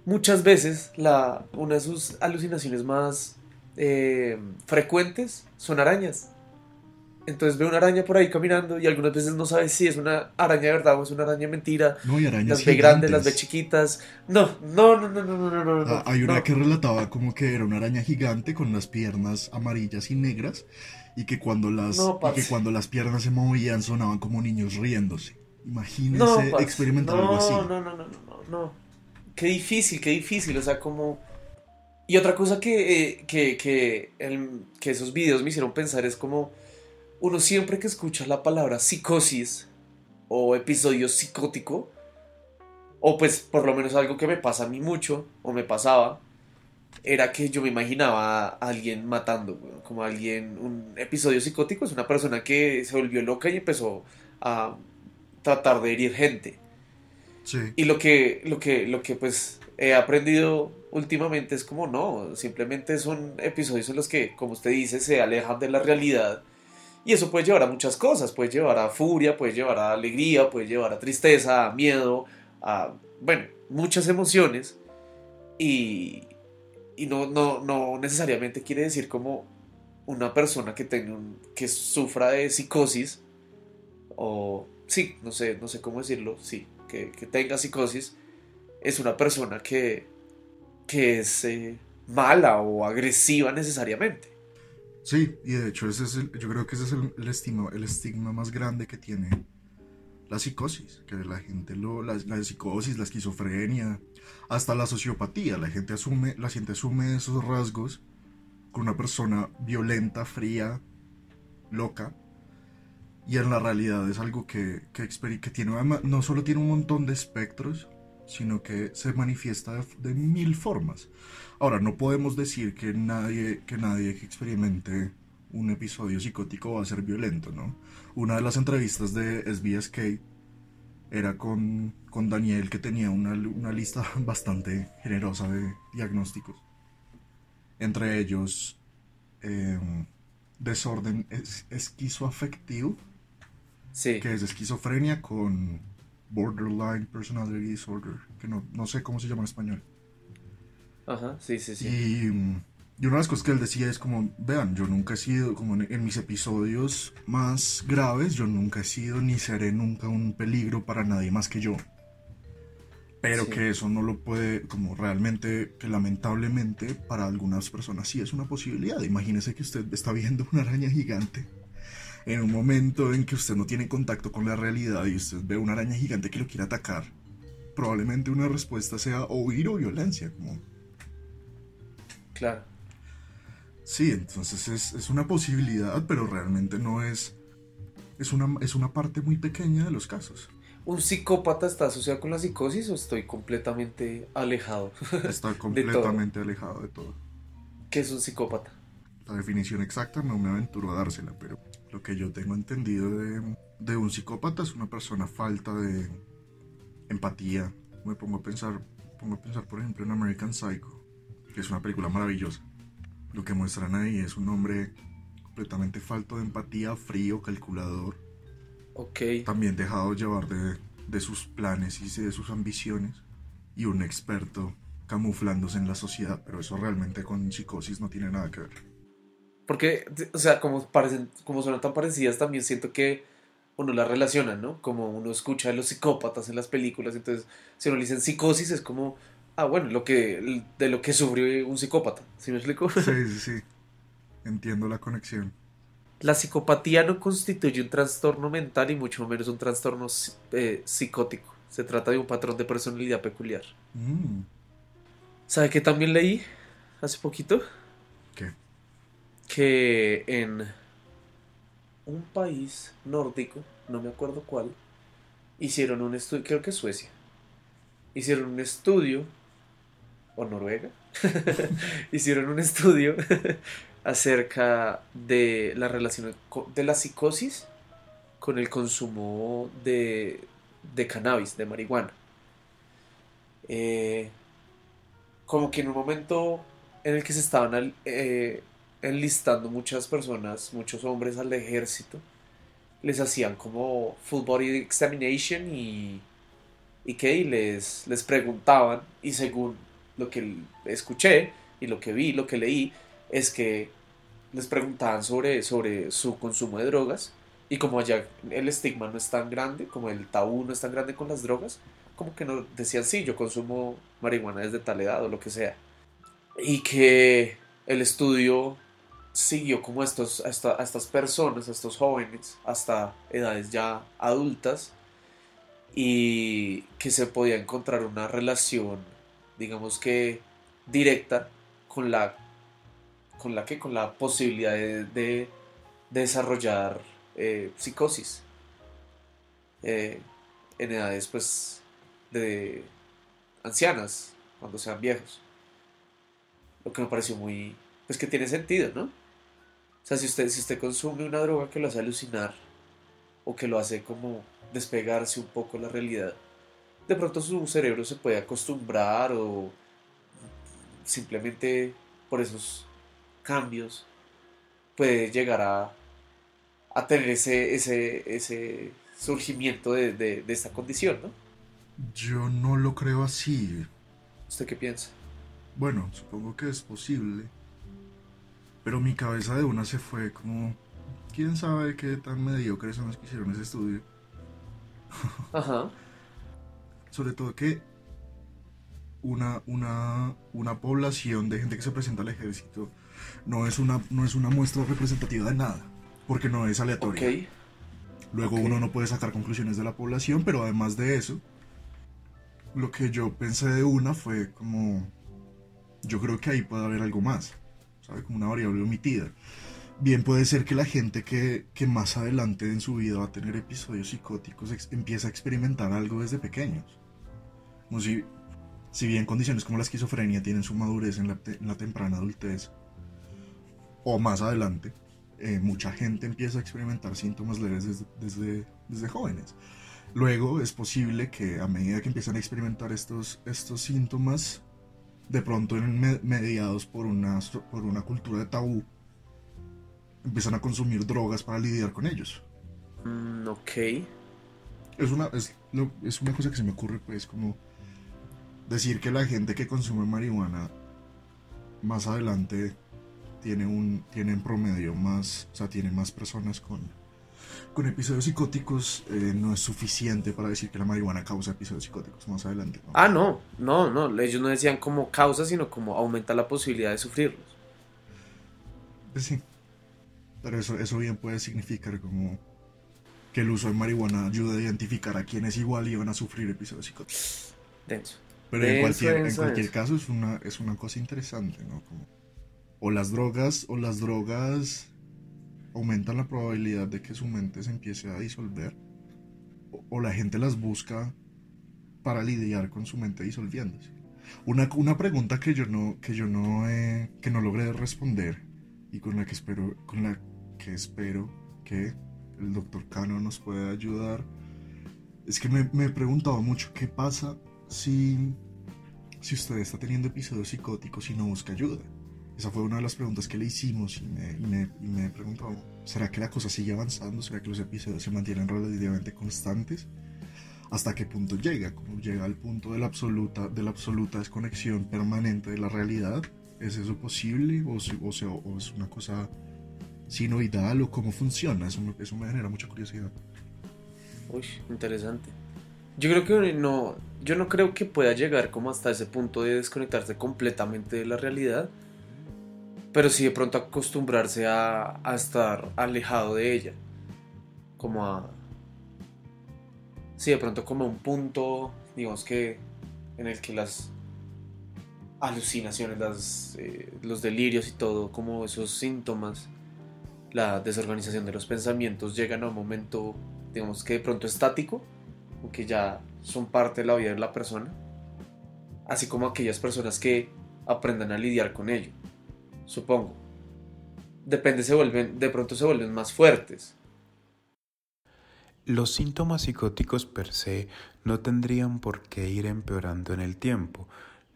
[0.04, 3.36] muchas veces la, una de sus alucinaciones más
[3.76, 6.30] eh, frecuentes son arañas.
[7.26, 10.30] Entonces ve una araña por ahí caminando y algunas veces no sabe si es una
[10.36, 11.96] araña de verdad o es una araña mentira.
[12.04, 14.00] No, y arañas Las ve grandes, las ve chiquitas.
[14.28, 15.92] No, no, no, no, no, no, no, no.
[15.92, 16.44] Ah, hay una no.
[16.44, 20.66] que relataba como que era una araña gigante con las piernas amarillas y negras
[21.16, 24.76] y que cuando las No, y que cuando las piernas se movían sonaban como niños
[24.76, 25.36] riéndose.
[25.64, 27.52] Imagínense experimentar no, algo así.
[27.52, 28.06] No, no, no, no,
[28.48, 28.72] no.
[29.34, 30.56] Qué difícil, qué difícil.
[30.56, 31.18] O sea, como.
[32.08, 34.12] Y otra cosa que, eh, que, que,
[34.80, 36.50] que esos videos me hicieron pensar es como.
[37.20, 39.68] Uno siempre que escucha la palabra psicosis
[40.28, 41.90] o episodio psicótico,
[43.00, 46.20] o pues por lo menos algo que me pasa a mí mucho, o me pasaba,
[47.04, 52.06] era que yo me imaginaba a alguien matando, como alguien, un episodio psicótico es una
[52.06, 54.04] persona que se volvió loca y empezó
[54.40, 54.76] a
[55.42, 56.58] tratar de herir gente.
[57.46, 57.58] Sí.
[57.76, 62.98] Y lo que, lo que, lo que pues he aprendido últimamente es como no, simplemente
[62.98, 66.42] son episodios en los que, como usted dice, se alejan de la realidad.
[67.04, 70.50] Y eso puede llevar a muchas cosas, puede llevar a furia, puede llevar a alegría,
[70.50, 72.24] puede llevar a tristeza, a miedo,
[72.60, 74.78] a, bueno, muchas emociones.
[75.58, 76.24] Y,
[76.96, 79.46] y no, no, no necesariamente quiere decir como
[80.06, 83.22] una persona que tenga un, que sufra de psicosis
[84.16, 88.16] o sí, no sé, no sé cómo decirlo, sí, que, que tenga psicosis
[88.80, 90.06] es una persona que,
[90.86, 91.78] que es eh,
[92.08, 94.28] mala o agresiva necesariamente.
[95.02, 97.70] Sí, y de hecho ese es el- yo creo que ese es el, el estigma,
[97.72, 99.44] el estigma más grande que tiene
[100.28, 104.00] la psicosis, que la gente lo, la, la psicosis, la esquizofrenia,
[104.48, 108.02] hasta la sociopatía, la gente asume, la gente asume esos rasgos
[108.72, 110.80] con una persona violenta, fría,
[111.70, 112.14] loca,
[113.26, 115.08] y en la realidad es algo que, que,
[115.40, 117.88] que tiene, no solo tiene un montón de espectros,
[118.26, 121.08] sino que se manifiesta de, mil formas.
[121.58, 125.12] Ahora, no podemos decir que nadie, que nadie que experimente
[125.52, 127.76] un episodio psicótico va a ser violento, ¿no?
[128.14, 130.20] Una de las entrevistas de SBSK
[131.10, 136.56] era con, con Daniel, que tenía una, una lista bastante generosa de diagnósticos.
[137.78, 138.78] Entre ellos,
[139.42, 139.78] eh,
[140.58, 142.96] desorden es- esquizoafectivo,
[143.96, 144.20] Sí.
[144.20, 145.80] que es esquizofrenia con
[146.28, 149.82] borderline personality disorder, que no, no sé cómo se llama en español.
[151.06, 151.88] Ajá, sí, sí, sí.
[151.88, 152.62] Y, mm,
[153.00, 155.54] y una de las cosas que él decía es como, vean, yo nunca he sido,
[155.54, 160.34] como en, en mis episodios más graves, yo nunca he sido ni seré nunca un
[160.34, 161.76] peligro para nadie más que yo.
[163.22, 163.50] Pero Sí.
[163.50, 168.44] que eso no lo puede, como realmente, que lamentablemente para algunas personas sí es una
[168.46, 169.00] posibilidad.
[169.00, 171.46] Imagínese que usted está viendo una araña gigante
[172.26, 175.56] en un momento en que usted no tiene contacto con la realidad y usted ve
[175.56, 177.04] una araña gigante que lo quiere atacar.
[177.74, 180.60] Probablemente una respuesta sea o huir o violencia, como
[182.34, 182.62] Claro.
[183.84, 187.36] Sí, entonces es, es una posibilidad, pero realmente no es.
[188.18, 190.48] Es una, es una parte muy pequeña de los casos.
[190.84, 194.92] ¿Un psicópata está asociado con la psicosis o estoy completamente alejado?
[195.24, 197.14] Está completamente alejado de todo.
[197.90, 198.72] ¿Qué es un psicópata?
[199.26, 201.58] La definición exacta no me aventuro a dársela, pero
[201.96, 206.10] lo que yo tengo entendido de, de un psicópata es una persona falta de
[207.08, 207.72] empatía.
[208.04, 208.86] Me pongo a pensar,
[209.18, 211.02] pongo a pensar por ejemplo en American Psycho,
[211.54, 212.62] que es una película maravillosa.
[213.32, 214.92] Lo que muestran ahí es un hombre
[215.42, 218.20] completamente falto de empatía, frío, calculador.
[219.46, 220.76] También dejado llevar de,
[221.08, 223.22] de sus planes y de sus ambiciones.
[223.74, 224.74] Y un experto
[225.06, 228.95] camuflándose en la sociedad, pero eso realmente con psicosis no tiene nada que ver.
[229.66, 233.24] Porque, o sea, como, parecen, como son tan parecidas, también siento que
[233.76, 234.80] uno las relaciona, ¿no?
[234.80, 238.70] Como uno escucha a los psicópatas en las películas, entonces, si uno le dicen psicosis,
[238.70, 239.16] es como,
[239.56, 242.88] ah, bueno, lo que, de lo que sufrió un psicópata, ¿sí me explico?
[242.88, 243.62] Sí, sí, sí.
[244.44, 245.52] Entiendo la conexión.
[246.20, 250.06] La psicopatía no constituye un trastorno mental y mucho menos un trastorno
[250.52, 251.54] eh, psicótico.
[251.68, 253.62] Se trata de un patrón de personalidad peculiar.
[253.92, 254.42] Mm,
[255.46, 256.42] ¿Sabe qué también leí
[257.02, 257.60] hace poquito?
[258.34, 258.52] ¿Qué?
[259.48, 260.68] Que en
[262.06, 264.70] un país nórdico, no me acuerdo cuál,
[265.58, 267.08] hicieron un estudio, creo que Suecia,
[268.14, 269.24] hicieron un estudio,
[270.36, 270.90] o Noruega,
[272.12, 273.16] hicieron un estudio
[274.04, 276.34] acerca de la relación
[276.74, 277.66] de la psicosis
[278.38, 280.40] con el consumo de,
[280.94, 282.12] de cannabis, de marihuana.
[283.68, 284.28] Eh,
[285.44, 286.60] como que en un momento
[287.02, 288.62] en el que se estaban eh,
[289.08, 292.18] enlistando muchas personas, muchos hombres al ejército,
[293.02, 296.20] les hacían como full body examination y,
[297.04, 299.76] y qué, y les, les preguntaban, y según
[300.16, 302.92] lo que escuché y lo que vi, lo que leí,
[303.30, 303.90] es que
[304.52, 307.32] les preguntaban sobre, sobre su consumo de drogas,
[307.68, 310.92] y como allá el estigma no es tan grande, como el tabú no es tan
[310.92, 311.80] grande con las drogas,
[312.14, 315.76] como que no decían, sí, yo consumo marihuana desde tal edad o lo que sea.
[316.58, 318.76] Y que el estudio
[319.36, 324.00] siguió como a, estos, a, esta- a estas personas, a estos jóvenes, hasta edades ya
[324.18, 324.92] adultas,
[325.94, 328.98] y que se podía encontrar una relación,
[329.58, 330.40] digamos que
[330.86, 331.48] directa,
[331.88, 332.34] con la,
[333.38, 335.48] con la que, con la posibilidad de, de-
[336.10, 337.00] de desarrollar
[337.34, 338.40] eh, psicosis
[339.82, 340.20] eh,
[340.78, 341.80] en edades pues
[342.30, 342.84] de
[343.62, 345.40] ancianas, cuando sean viejos.
[346.86, 347.74] Lo que me pareció muy,
[348.06, 349.10] pues que tiene sentido, ¿no?
[350.06, 352.54] O sea, si usted, si usted consume una droga que lo hace alucinar
[353.44, 356.32] o que lo hace como despegarse un poco de la realidad,
[357.08, 359.68] de pronto su cerebro se puede acostumbrar o
[361.04, 361.92] simplemente
[362.30, 362.86] por esos
[363.42, 364.06] cambios
[364.96, 365.92] puede llegar a,
[366.94, 371.30] a tener ese, ese, ese surgimiento de, de, de esta condición, ¿no?
[372.14, 373.84] Yo no lo creo así.
[374.48, 375.10] ¿Usted qué piensa?
[375.74, 377.48] Bueno, supongo que es posible.
[378.86, 380.72] Pero mi cabeza de una se fue como...
[381.34, 384.00] ¿Quién sabe qué tan mediocres son los que hicieron ese estudio?
[385.52, 385.90] Ajá.
[387.10, 387.82] Sobre todo que
[389.22, 392.88] una, una, una población de gente que se presenta al ejército
[393.44, 395.84] no es una, no es una muestra representativa de nada.
[396.28, 397.44] Porque no es aleatoria.
[398.32, 401.40] Luego uno no puede sacar conclusiones de la población, pero además de eso,
[402.76, 405.04] lo que yo pensé de una fue como,
[406.04, 407.56] yo creo que ahí puede haber algo más,
[408.06, 408.22] ¿sabe?
[408.22, 409.32] Como una variable omitida.
[410.00, 413.32] Bien puede ser que la gente que, que más adelante en su vida va a
[413.32, 416.84] tener episodios psicóticos empieza a experimentar algo desde pequeños.
[417.88, 418.22] Como si,
[418.90, 422.18] si bien condiciones como la esquizofrenia tienen su madurez en la, te- en la temprana
[422.18, 422.70] adultez,
[424.04, 424.92] o más adelante,
[425.38, 429.54] eh, mucha gente empieza a experimentar síntomas leves desde, desde, desde jóvenes.
[430.14, 434.62] Luego es posible que a medida que empiezan a experimentar estos, estos síntomas,
[435.28, 435.74] de pronto
[436.22, 438.82] mediados por una, por una cultura de tabú,
[440.24, 442.42] empiezan a consumir drogas para lidiar con ellos.
[443.04, 443.70] Mm, ok.
[444.98, 447.56] Es una, es, lo- es una cosa que se me ocurre, pues, como
[448.68, 450.70] decir que la gente que consume marihuana
[451.82, 452.74] más adelante
[453.42, 456.80] tiene un tiene en promedio más, o sea, tiene más personas con,
[457.74, 462.26] con episodios psicóticos, eh, no es suficiente para decir que la marihuana causa episodios psicóticos
[462.28, 462.80] más adelante.
[462.84, 462.92] ¿no?
[462.94, 464.20] Ah, no, no, no.
[464.20, 467.40] Ellos no decían como causa, sino como aumenta la posibilidad de sufrirlos.
[469.12, 469.40] Pues sí.
[470.42, 472.38] Pero eso, eso bien puede significar como
[473.32, 476.86] que el uso de marihuana ayuda a identificar a quienes igual iban a sufrir episodios
[476.86, 477.54] psicóticos.
[477.86, 478.16] Denso.
[478.50, 479.72] Pero en Denso, cualquier, en cualquier denso.
[479.72, 481.82] caso es una, es una cosa interesante, ¿no?
[481.82, 482.06] Como,
[482.80, 484.88] o las drogas, o las drogas
[485.76, 488.76] aumentan la probabilidad de que su mente se empiece a disolver.
[489.90, 491.14] O, la gente las busca
[492.02, 493.90] para lidiar con su mente disolviéndose.
[494.44, 496.64] Una, una pregunta que yo no, que yo no,
[497.20, 498.44] que no logré responder
[498.90, 500.20] y con la que espero, con la
[500.58, 501.30] que espero
[501.64, 501.94] que
[502.38, 504.24] el doctor Cano nos pueda ayudar,
[505.26, 507.36] es que me, me he preguntado mucho qué pasa
[507.68, 508.34] si,
[509.20, 511.82] si usted está teniendo episodios psicóticos y no busca ayuda.
[512.36, 515.06] Esa fue una de las preguntas que le hicimos y me, y me, y me
[515.06, 517.22] he preguntado, ¿será que la cosa sigue avanzando?
[517.22, 519.86] ¿Será que los episodios se mantienen relativamente constantes?
[520.70, 521.74] ¿Hasta qué punto llega?
[521.74, 526.22] ¿Cómo llega al punto de la absoluta, de la absoluta desconexión permanente de la realidad?
[526.60, 527.62] ¿Es eso posible?
[527.66, 529.28] ¿O, o, sea, o es una cosa
[530.08, 530.82] sinoidal?
[530.82, 531.68] ¿O cómo funciona?
[531.68, 533.10] Eso eso me genera mucha curiosidad.
[534.28, 535.30] Uy, interesante.
[535.98, 539.54] Yo creo que no, yo no creo que pueda llegar como hasta ese punto de
[539.54, 541.70] desconectarse completamente de la realidad,
[542.96, 546.72] pero sí de pronto acostumbrarse a, estar alejado de ella,
[547.76, 548.30] como a,
[550.16, 552.58] sí, de pronto como un punto, digamos que
[553.18, 553.90] en el que las
[555.20, 559.46] alucinaciones, eh, los delirios y todo, como esos síntomas,
[560.32, 563.14] la desorganización de los pensamientos llegan a un momento,
[563.52, 564.82] digamos que de pronto estático,
[565.52, 567.70] que ya son parte de la vida de la persona,
[568.88, 570.30] así como aquellas personas que
[570.64, 571.92] aprendan a lidiar con ello,
[572.66, 573.14] supongo.
[574.24, 576.76] Depende, se vuelven, de pronto se vuelven más fuertes.
[578.64, 580.68] Los síntomas psicóticos per se
[581.04, 583.88] no tendrían por qué ir empeorando en el tiempo.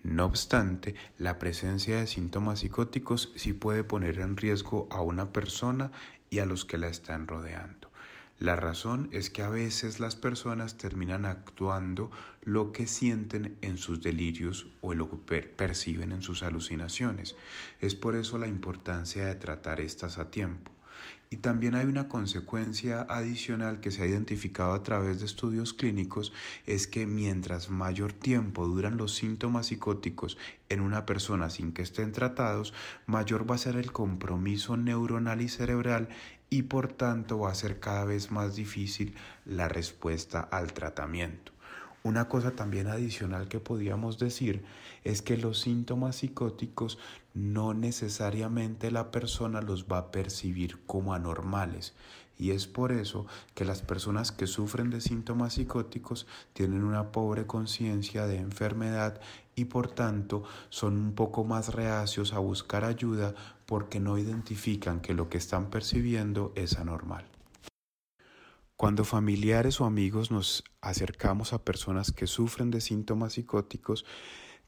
[0.04, 5.90] No obstante, la presencia de síntomas psicóticos sí puede poner en riesgo a una persona
[6.30, 7.89] y a los que la están rodeando.
[8.40, 14.00] La razón es que a veces las personas terminan actuando lo que sienten en sus
[14.00, 17.36] delirios o lo que perciben en sus alucinaciones.
[17.80, 20.72] Es por eso la importancia de tratar estas a tiempo.
[21.28, 26.32] Y también hay una consecuencia adicional que se ha identificado a través de estudios clínicos,
[26.66, 30.38] es que mientras mayor tiempo duran los síntomas psicóticos
[30.70, 32.72] en una persona sin que estén tratados,
[33.06, 36.08] mayor va a ser el compromiso neuronal y cerebral
[36.50, 41.52] y por tanto va a ser cada vez más difícil la respuesta al tratamiento.
[42.02, 44.64] Una cosa también adicional que podíamos decir
[45.04, 46.98] es que los síntomas psicóticos
[47.34, 51.94] no necesariamente la persona los va a percibir como anormales.
[52.38, 57.46] Y es por eso que las personas que sufren de síntomas psicóticos tienen una pobre
[57.46, 59.20] conciencia de enfermedad
[59.54, 63.34] y por tanto son un poco más reacios a buscar ayuda
[63.70, 67.24] porque no identifican que lo que están percibiendo es anormal.
[68.74, 74.04] Cuando familiares o amigos nos acercamos a personas que sufren de síntomas psicóticos,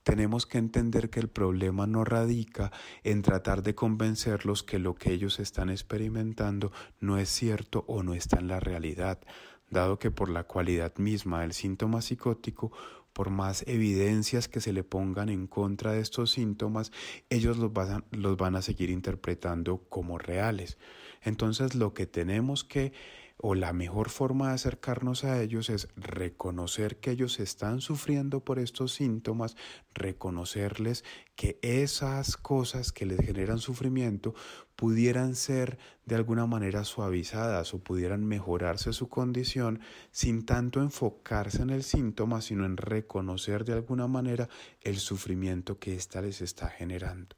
[0.05, 2.71] tenemos que entender que el problema no radica
[3.03, 8.15] en tratar de convencerlos que lo que ellos están experimentando no es cierto o no
[8.15, 9.19] está en la realidad,
[9.73, 12.71] dado que por la cualidad misma del síntoma psicótico,
[13.13, 16.93] por más evidencias que se le pongan en contra de estos síntomas,
[17.29, 20.79] ellos los van, los van a seguir interpretando como reales.
[21.23, 22.93] Entonces lo que tenemos que
[23.37, 28.59] o la mejor forma de acercarnos a ellos es reconocer que ellos están sufriendo por
[28.59, 29.57] estos síntomas,
[29.95, 34.35] reconocerles que esas cosas que les generan sufrimiento
[34.77, 41.71] pudieran ser de alguna manera suavizadas o pudieran mejorarse su condición sin tanto enfocarse en
[41.71, 44.49] el síntoma, sino en reconocer de alguna manera
[44.81, 47.37] el sufrimiento que ésta les está generando.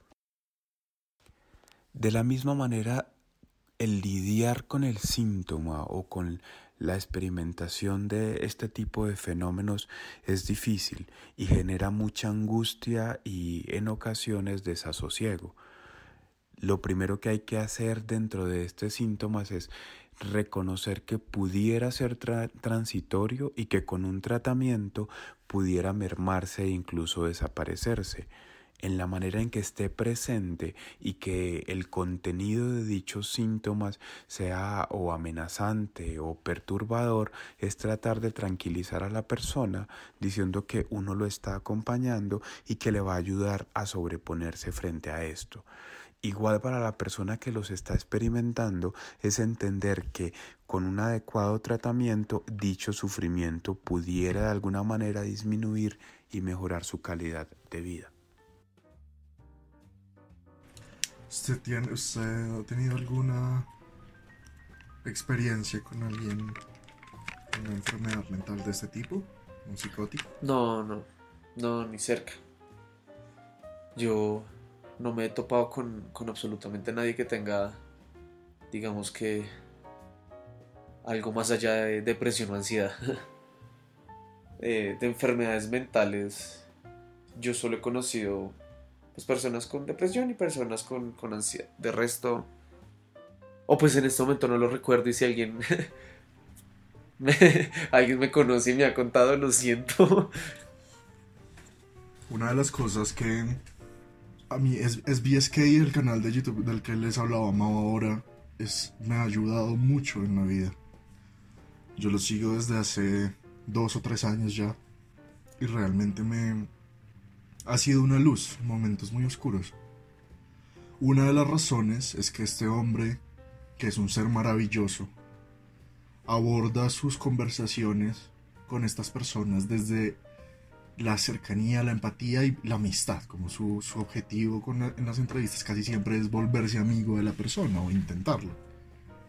[1.93, 3.14] De la misma manera,
[3.85, 6.41] el lidiar con el síntoma o con
[6.79, 9.89] la experimentación de este tipo de fenómenos
[10.25, 15.55] es difícil y genera mucha angustia y en ocasiones desasosiego.
[16.57, 19.71] Lo primero que hay que hacer dentro de estos síntomas es
[20.19, 25.11] reconocer que pudiera ser transitorio y que con un tratamiento
[25.47, 28.29] pudiera mermarse e incluso desaparecerse
[28.81, 34.87] en la manera en que esté presente y que el contenido de dichos síntomas sea
[34.91, 39.89] o amenazante o perturbador, es tratar de tranquilizar a la persona
[40.21, 45.11] diciendo que uno lo está acompañando y que le va a ayudar a sobreponerse frente
[45.11, 45.65] a esto.
[46.25, 50.33] Igual para la persona que los está experimentando es entender que
[50.67, 55.99] con un adecuado tratamiento dicho sufrimiento pudiera de alguna manera disminuir
[56.31, 58.14] y mejorar su calidad de vida.
[61.35, 63.67] ¿Usted, tiene, ¿Usted ha tenido alguna
[65.05, 69.21] experiencia con alguien con una enfermedad mental de este tipo?
[69.69, 70.25] ¿Un psicótico?
[70.43, 71.03] No, no,
[71.57, 72.35] no, ni cerca.
[73.97, 74.45] Yo
[75.01, 77.73] no me he topado con, con absolutamente nadie que tenga,
[78.71, 79.45] digamos que,
[81.05, 82.93] algo más allá de depresión o ansiedad.
[84.61, 86.65] eh, de enfermedades mentales,
[87.41, 88.53] yo solo he conocido
[89.15, 91.69] pues, personas con depresión y personas con, con ansiedad.
[91.79, 92.45] De resto,
[93.67, 95.59] o pues en este momento no lo recuerdo y si alguien
[97.91, 100.31] alguien me conoce y me ha contado, lo siento.
[102.31, 103.45] Una de las cosas que
[104.49, 108.25] a mí es, es BSK, el canal de YouTube del que les hablaba ahora,
[108.59, 110.75] es, me ha ayudado mucho en la vida.
[111.97, 113.35] Yo lo sigo desde hace
[113.67, 114.77] dos o tres años ya
[115.61, 116.67] y realmente me
[117.65, 119.75] ha sido una luz en momentos muy oscuros.
[121.01, 123.19] Una de las razones es que este hombre,
[123.79, 125.09] que es un ser maravilloso,
[126.27, 128.31] aborda sus conversaciones
[128.69, 130.17] con estas personas desde
[130.97, 135.83] la cercanía, la empatía y la amistad, como su, objetivo con en las entrevistas casi
[135.83, 138.51] siempre es volverse amigo de la persona o intentarlo.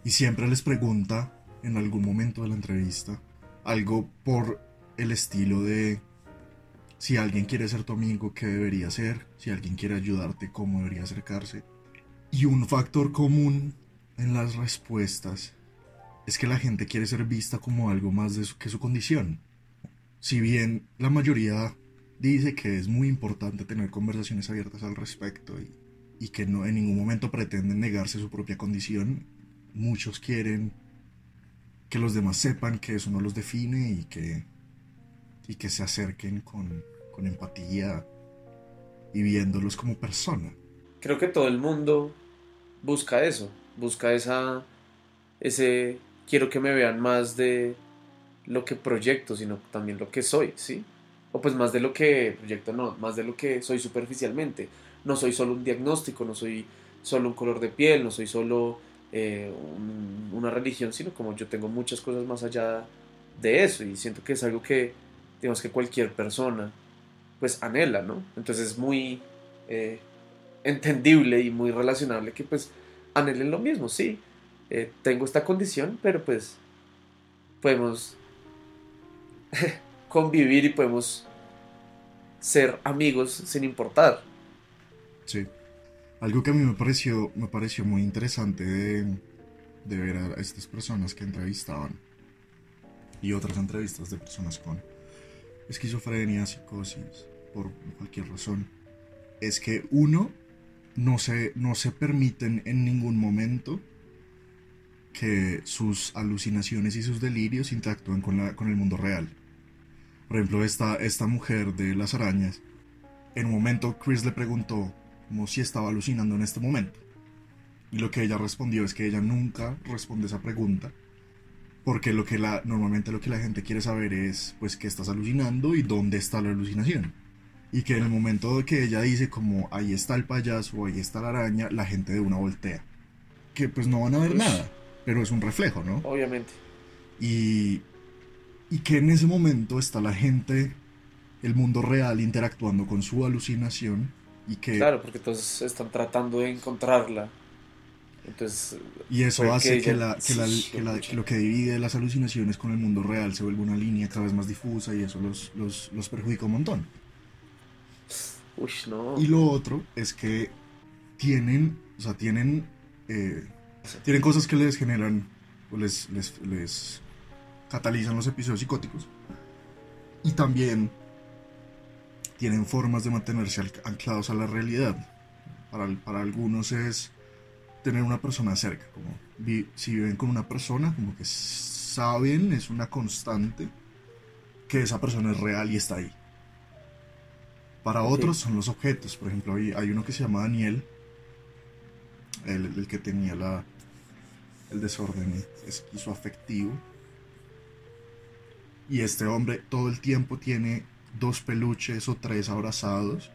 [0.03, 3.19] Y siempre les pregunta en algún momento de la entrevista
[3.63, 4.61] algo por
[4.97, 5.99] el estilo de
[6.97, 9.27] si alguien quiere ser tu amigo, ¿qué debería ser?
[9.37, 11.63] Si alguien quiere ayudarte, ¿cómo debería acercarse?
[12.31, 13.73] Y un factor común
[14.17, 15.53] en las respuestas
[16.25, 19.39] es que la gente quiere ser vista como algo más de que su condición.
[20.19, 21.75] Si bien la mayoría
[22.19, 25.71] dice que es muy importante tener conversaciones abiertas al respecto y,
[26.19, 29.27] y que no en ningún momento pretenden negarse su propia condición,
[29.73, 30.73] muchos quieren
[31.89, 34.45] que los demás sepan que eso no los define y que,
[35.47, 38.05] y que se acerquen con, con empatía
[39.13, 40.53] y viéndolos como persona.
[40.99, 42.11] Creo que todo el mundo
[42.81, 44.63] busca eso, busca esa,
[45.39, 47.75] ese quiero que me vean más de
[48.45, 50.83] lo que proyecto, sino también lo que soy, ¿sí?
[51.31, 54.69] O pues más de lo que proyecto, no, más de lo que soy superficialmente.
[55.03, 56.65] No soy solo un diagnóstico, no soy
[57.01, 58.79] solo un color de piel, no soy solo
[59.11, 59.51] eh,
[60.33, 62.85] una religión, sino como yo tengo muchas cosas más allá
[63.41, 64.93] de eso y siento que es algo que,
[65.41, 66.71] digamos que cualquier persona
[67.39, 68.23] pues anhela, ¿no?
[68.35, 69.21] Entonces es muy
[69.67, 69.99] eh,
[70.63, 72.71] entendible y muy relacionable que pues
[73.13, 74.19] anhelen lo mismo, sí,
[74.69, 76.55] eh, tengo esta condición, pero pues
[77.61, 78.15] podemos
[80.09, 81.25] convivir y podemos
[82.39, 84.21] ser amigos sin importar.
[85.25, 85.45] Sí.
[86.19, 89.17] Algo que a mí me pareció, me pareció muy interesante de,
[89.83, 91.99] de ver a estas personas que entrevistaban
[93.21, 94.81] y otras entrevistas de personas con
[95.69, 98.67] esquizofrenia, psicosis, por cualquier razón,
[99.41, 100.31] es que uno
[100.95, 103.79] no se, no se permiten en ningún momento
[105.13, 109.29] que sus alucinaciones y sus delirios interactúen con, la, con el mundo real.
[110.27, 112.61] Por ejemplo, esta, esta mujer de las arañas,
[113.35, 114.93] en un momento Chris le preguntó
[115.27, 116.99] como si estaba alucinando en este momento.
[117.91, 120.91] Y lo que ella respondió es que ella nunca responde esa pregunta,
[121.85, 125.07] porque lo que la, normalmente lo que la gente quiere saber es pues qué estás
[125.07, 127.13] alucinando y dónde está la alucinación.
[127.71, 130.85] Y que en el momento de que ella dice como ahí está el payaso o
[130.87, 132.83] ahí está la araña, la gente de una voltea.
[133.53, 134.69] Que pues no van a ver nada
[135.05, 136.01] pero es un reflejo, ¿no?
[136.03, 136.51] Obviamente.
[137.21, 137.81] Y,
[138.69, 140.73] y que en ese momento está la gente,
[141.43, 144.11] el mundo real interactuando con su alucinación
[144.47, 144.77] y que...
[144.77, 147.29] Claro, porque todos están tratando de encontrarla.
[148.27, 150.33] Entonces, y eso hace que, la, que,
[150.81, 154.09] la, que, lo que divide las alucinaciones con el mundo real se vuelva una línea
[154.09, 156.87] cada vez más difusa y eso los, los, los perjudica un montón.
[158.57, 159.15] Uy, no.
[159.19, 160.49] Y lo otro es que
[161.17, 162.65] tienen, o sea, tienen
[163.07, 163.43] eh,
[164.03, 165.27] tienen cosas que les generan
[165.71, 167.01] o les, les,
[167.69, 169.07] catalizan los episodios psicóticos.
[170.23, 170.89] Y también
[172.37, 175.09] tienen formas de mantenerse anclados a la realidad.
[175.71, 177.11] Para, para algunos es
[177.85, 179.15] tener una persona cerca, como
[179.75, 183.69] si viven con una persona, como que saben, es una constante,
[184.67, 186.11] que esa persona es real y está ahí.
[187.83, 190.83] Para otros son los objetos, por ejemplo, hay, hay uno que se llama Daniel,
[192.47, 193.63] el que tenía la,
[194.71, 196.71] el desorden esquizoafectivo.
[198.89, 200.85] Y este hombre todo el tiempo tiene
[201.19, 203.29] dos peluches o tres abrazados.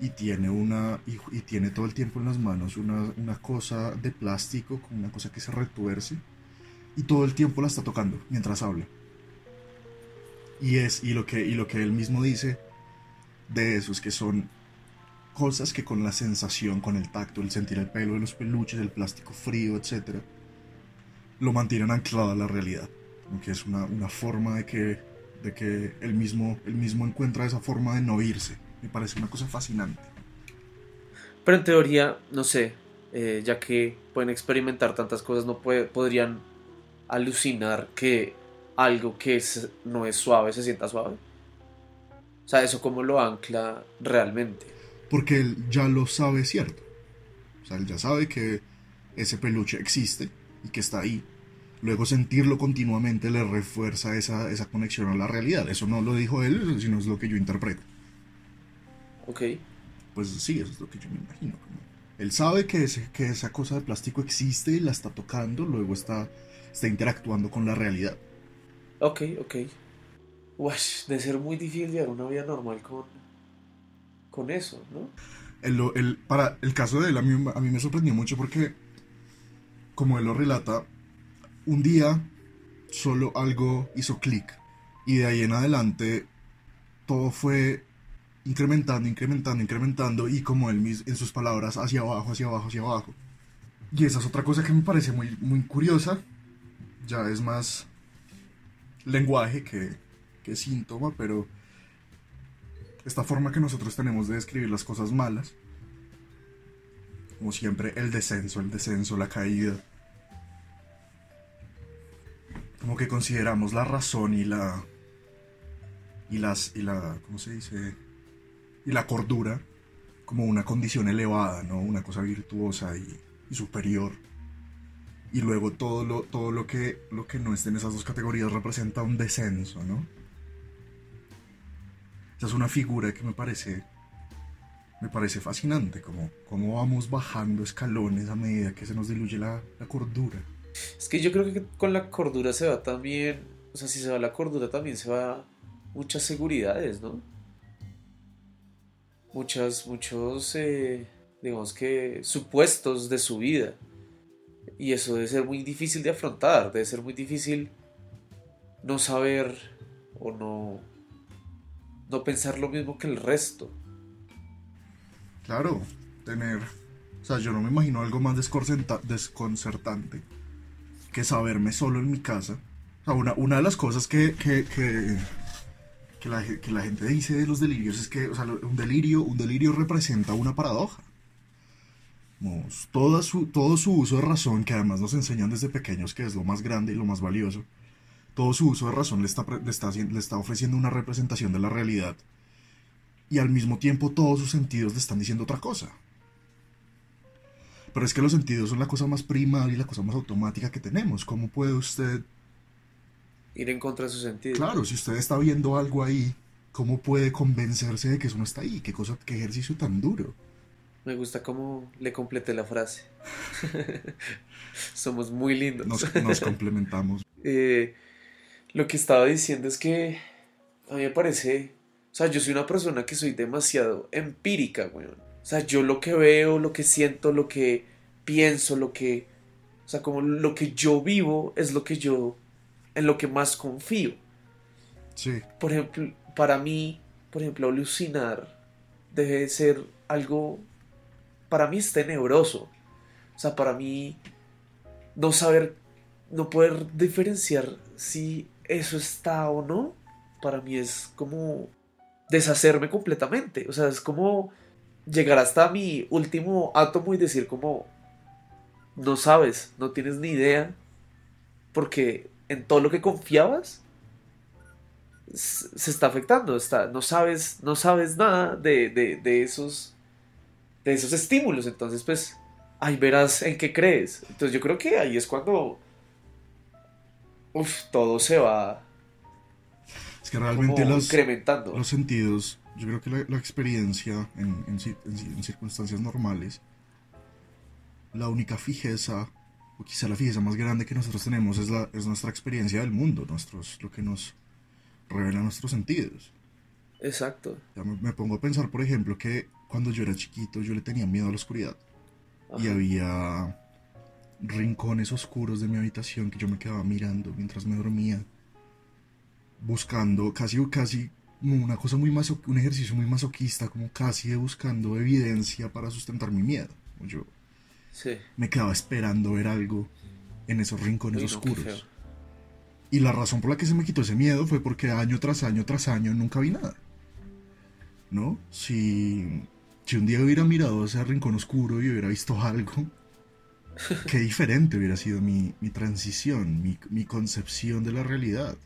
[0.00, 1.00] Y tiene una.
[1.06, 5.30] Y, tiene todo el tiempo en las manos una, una cosa de plástico, una cosa
[5.32, 6.16] que se retuerce.
[6.96, 8.86] Y todo el tiempo la está tocando mientras habla.
[10.60, 11.02] Y es.
[11.02, 12.58] Y lo que, y lo que él mismo dice
[13.48, 14.48] de eso es que son
[15.38, 18.80] cosas que con la sensación, con el tacto, el sentir el pelo de los peluches,
[18.80, 20.16] el plástico frío, etc.,
[21.38, 22.88] lo mantienen anclado a la realidad.
[23.44, 25.00] Que es una, forma de que,
[25.42, 28.56] de que él, mismo, mismo encuentra esa forma de no irse.
[28.82, 30.00] Me parece una cosa fascinante.
[31.44, 32.74] Pero en teoría, no sé,
[33.12, 36.40] eh, ya que pueden experimentar tantas cosas, no podrían
[37.08, 38.34] alucinar que
[38.76, 39.42] algo que
[39.84, 41.16] no es suave se sienta suave?
[42.44, 44.66] O sea, ¿eso cómo lo ancla realmente?
[45.10, 46.82] Porque él ya lo sabe cierto.
[47.62, 48.60] O sea, él ya sabe que
[49.16, 50.30] ese peluche existe
[50.64, 51.24] y que está ahí.
[51.82, 55.68] Luego sentirlo continuamente le refuerza esa, esa conexión a la realidad.
[55.68, 57.82] Eso no lo dijo él, sino es lo que yo interpreto.
[59.28, 59.42] Ok.
[60.14, 61.54] Pues sí, eso es lo que yo me imagino.
[62.18, 66.28] Él sabe que, que esa cosa de plástico existe y la está tocando, luego está,
[66.72, 68.16] está interactuando con la realidad.
[69.00, 69.54] Ok, ok.
[70.56, 70.74] Uy,
[71.06, 73.04] de ser muy difícil llevar una vida normal con,
[74.30, 75.08] con eso, ¿no?
[75.62, 78.74] El, para el caso de él, a mí, a mí me sorprendió mucho porque,
[79.94, 80.84] como él lo relata,
[81.66, 82.20] un día
[82.90, 84.58] solo algo hizo clic
[85.06, 86.26] y de ahí en adelante
[87.06, 87.84] todo fue
[88.48, 93.14] incrementando, incrementando, incrementando y como él en sus palabras hacia abajo, hacia abajo, hacia abajo.
[93.92, 96.18] Y esa es otra cosa que me parece muy, muy curiosa.
[97.06, 97.86] Ya es más
[99.04, 99.96] lenguaje que,
[100.42, 101.46] que síntoma, pero
[103.04, 105.52] esta forma que nosotros tenemos de describir las cosas malas,
[107.38, 109.84] como siempre, el descenso, el descenso, la caída,
[112.80, 114.82] como que consideramos la razón y la
[116.30, 118.07] y las y la ¿cómo se dice?
[118.88, 119.60] Y la cordura
[120.24, 121.78] como una condición elevada, ¿no?
[121.78, 123.20] Una cosa virtuosa y,
[123.50, 124.12] y superior
[125.30, 128.50] y luego todo lo, todo lo que, lo que no esté en esas dos categorías
[128.50, 130.06] representa un descenso, ¿no?
[132.38, 133.84] Esa es una figura que me parece,
[135.02, 139.60] me parece fascinante, como cómo vamos bajando escalones a medida que se nos diluye la,
[139.78, 140.40] la cordura.
[140.96, 143.42] Es que yo creo que con la cordura se va también,
[143.74, 145.46] o sea, si se va la cordura también se va
[145.92, 147.20] muchas seguridades, ¿no?
[149.38, 151.06] Muchas, muchos, eh,
[151.40, 153.74] digamos que, supuestos de su vida
[154.76, 157.70] y eso debe ser muy difícil de afrontar, debe ser muy difícil
[158.82, 159.56] no saber
[160.18, 160.80] o no,
[162.10, 163.70] no pensar lo mismo que el resto.
[165.44, 165.82] Claro,
[166.24, 166.58] tener...
[167.22, 170.20] O sea, yo no me imagino algo más desconcertante
[171.12, 172.58] que saberme solo en mi casa.
[173.02, 175.16] O sea, una, una de las cosas que, que, que,
[176.20, 179.72] que, la, que la gente dice de los delirios es que un, delirio, un delirio
[179.72, 181.02] representa una paradoja
[182.90, 186.34] todo su, todo su uso de razón, que además nos enseñan desde pequeños que es
[186.34, 187.64] lo más grande y lo más valioso,
[188.34, 191.58] todo su uso de razón le está, le está, le está ofreciendo una representación de
[191.58, 192.16] la realidad.
[193.30, 195.90] Y al mismo tiempo todos sus sentidos le están diciendo otra cosa.
[197.92, 200.70] Pero es que los sentidos son la cosa más primal y la cosa más automática
[200.70, 201.24] que tenemos.
[201.24, 202.22] ¿Cómo puede usted...
[203.58, 204.56] Ir en contra de sus sentidos?
[204.56, 206.32] Claro, si usted está viendo algo ahí,
[206.72, 208.80] ¿cómo puede convencerse de que eso no está ahí?
[208.80, 210.32] ¿Qué, cosa, qué ejercicio tan duro?
[211.04, 213.02] Me gusta cómo le completé la frase.
[214.94, 215.86] Somos muy lindos.
[215.86, 217.22] Nos, complementamos.
[217.44, 217.94] Eh,
[218.72, 220.18] lo que estaba diciendo es que
[220.90, 221.72] a mí me parece,
[222.10, 225.14] o sea, yo soy una persona que soy demasiado empírica, weón.
[225.40, 227.84] O sea, yo lo que veo, lo que siento, lo que
[228.24, 229.26] pienso, lo que,
[229.86, 232.36] o sea, como lo que yo vivo es lo que yo,
[232.98, 234.14] en lo que más confío.
[235.14, 235.40] Sí.
[235.58, 238.58] Por ejemplo, para mí, por ejemplo, alucinar
[239.14, 240.58] debe ser algo
[241.48, 242.68] para mí es tenebroso.
[243.34, 244.16] O sea, para mí
[245.14, 245.74] no saber,
[246.30, 249.94] no poder diferenciar si eso está o no,
[250.42, 251.68] para mí es como
[252.30, 253.66] deshacerme completamente.
[253.68, 254.50] O sea, es como
[255.06, 257.86] llegar hasta mi último átomo y decir como,
[258.96, 260.74] no sabes, no tienes ni idea,
[261.72, 263.82] porque en todo lo que confiabas
[265.34, 269.94] se está afectando, está, no sabes, no sabes nada de, de esos
[270.88, 271.66] de esos estímulos.
[271.66, 272.36] Entonces, pues,
[272.80, 274.22] ahí verás en qué crees.
[274.28, 275.78] Entonces, yo creo que ahí es cuando.
[277.52, 278.82] Uf, todo se va.
[280.22, 281.76] Es que realmente los, incrementando.
[281.76, 286.60] los sentidos, yo creo que la, experiencia en, en, circunstancias normales,
[288.12, 289.30] la única fijeza,
[289.78, 292.90] o quizá la fijeza más grande que nosotros tenemos es, la, es nuestra experiencia del
[292.90, 294.34] mundo, nuestros, lo que nos
[295.08, 296.32] revela nuestros sentidos.
[297.00, 297.56] Exacto.
[297.76, 301.06] Ya me, pongo a pensar, por ejemplo, que cuando yo era chiquito yo le tenía
[301.06, 301.76] miedo a la oscuridad.
[302.58, 303.56] Y había
[304.40, 308.24] rincones oscuros de mi habitación que yo me quedaba mirando mientras me dormía.
[309.60, 311.10] Buscando, casi, casi
[311.40, 316.74] una cosa muy un ejercicio muy masoquista, como casi buscando evidencia para sustentar mi miedo.
[317.00, 317.24] Yo
[318.36, 319.88] me quedaba esperando ver algo
[320.46, 321.86] en esos rincones oscuros.
[322.90, 325.42] Y la razón por la que se me quitó ese miedo fue porque año tras
[325.42, 326.74] año tras año nunca vi nada.
[328.10, 328.38] ¿no?
[328.50, 329.42] Si,
[329.84, 332.86] si un día hubiera mirado ese rincón oscuro y hubiera visto algo,
[334.06, 338.56] qué diferente hubiera sido mi, mi transición, mi, mi, concepción de la realidad.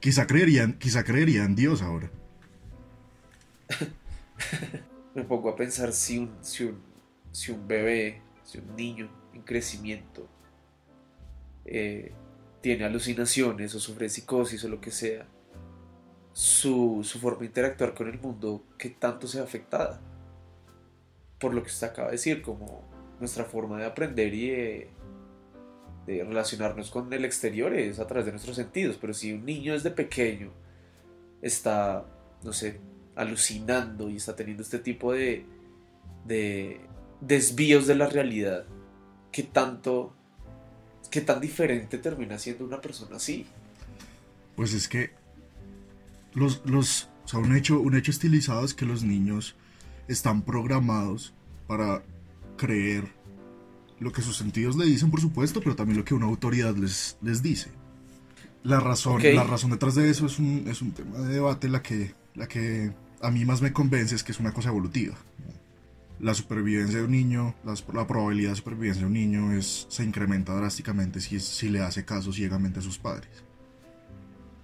[0.00, 2.10] quizá, creerían, quizá creería en Dios ahora.
[5.14, 6.78] Me pongo a pensar si un, si un,
[7.32, 10.28] si un bebé, si un niño en crecimiento
[11.64, 12.12] eh,
[12.60, 15.26] tiene alucinaciones o sufre psicosis o lo que sea,
[16.32, 20.00] su, su forma de interactuar con el mundo, ¿qué tanto se afectada?
[21.38, 22.84] Por lo que usted acaba de decir, como
[23.18, 24.90] nuestra forma de aprender y de,
[26.06, 28.98] relacionarnos con el exterior es a través de nuestros sentidos.
[29.00, 30.50] Pero si un niño desde pequeño
[31.40, 32.04] está,
[32.42, 32.80] no sé,
[33.14, 35.44] alucinando y está teniendo este tipo de,
[36.24, 36.80] de
[37.20, 38.64] desvíos de la realidad,
[39.32, 40.14] ¿qué tanto,
[41.10, 43.46] qué tan diferente termina siendo una persona así?
[44.56, 45.10] Pues es que
[46.34, 49.56] los, los, o sea, un hecho, un hecho estilizado es que los niños
[50.08, 51.34] están programados
[51.66, 52.02] para
[52.56, 53.08] creer
[54.00, 57.16] lo que sus sentidos le dicen, por supuesto, pero también lo que una autoridad les,
[57.22, 57.70] les dice.
[58.62, 61.82] La razón, la razón detrás de eso es un, es un tema de debate, la
[61.82, 62.92] que, la que
[63.22, 65.16] a mí más me convence es que es una cosa evolutiva.
[66.20, 70.54] La supervivencia de un niño, la, probabilidad de supervivencia de un niño es, se incrementa
[70.54, 73.30] drásticamente si, si le hace caso ciegamente a sus padres.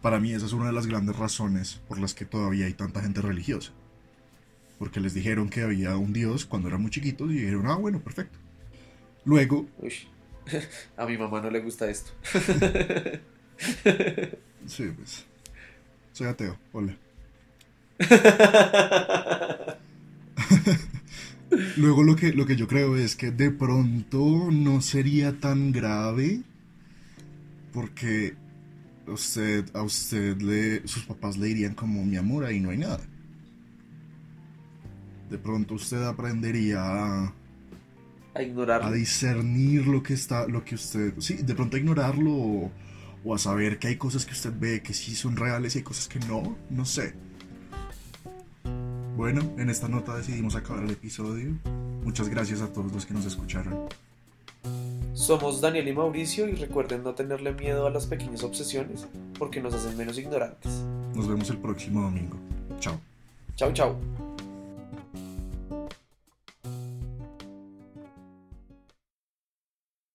[0.03, 3.01] Para mí esa es una de las grandes razones por las que todavía hay tanta
[3.01, 3.73] gente religiosa
[4.79, 8.01] porque les dijeron que había un dios cuando eran muy chiquitos y dijeron, ah, bueno,
[8.01, 8.39] perfecto.
[9.25, 9.67] Luego...
[9.79, 9.95] Uy,
[10.97, 12.13] a mi mamá no le gusta esto.
[14.67, 15.25] sí, pues...
[16.13, 16.97] Soy ateo, hola.
[21.77, 26.43] Luego lo que, lo que yo creo es que de pronto no sería tan grave
[27.73, 28.35] porque
[29.07, 33.01] usted, a usted le, sus papás le dirían como mi amor, ahí no hay nada
[35.31, 37.35] de pronto usted aprendería a,
[38.35, 38.89] a ignorarlo.
[38.89, 42.73] A discernir lo que está, lo que usted, sí, de pronto a ignorarlo o,
[43.25, 45.85] o, a saber que hay cosas que usted ve que sí son reales y hay
[45.85, 47.15] cosas que no, no sé.
[49.17, 51.55] Bueno, en esta nota decidimos acabar el episodio.
[52.05, 53.89] Muchas gracias a todos los que nos escucharon.
[55.15, 59.07] Somos Daniel y Mauricio y recuerden no tenerle miedo a las pequeñas obsesiones
[59.39, 60.85] porque nos hacen menos ignorantes.
[61.15, 62.37] Nos vemos el próximo domingo.
[62.79, 63.01] Chao.
[63.57, 63.97] Chao, chao.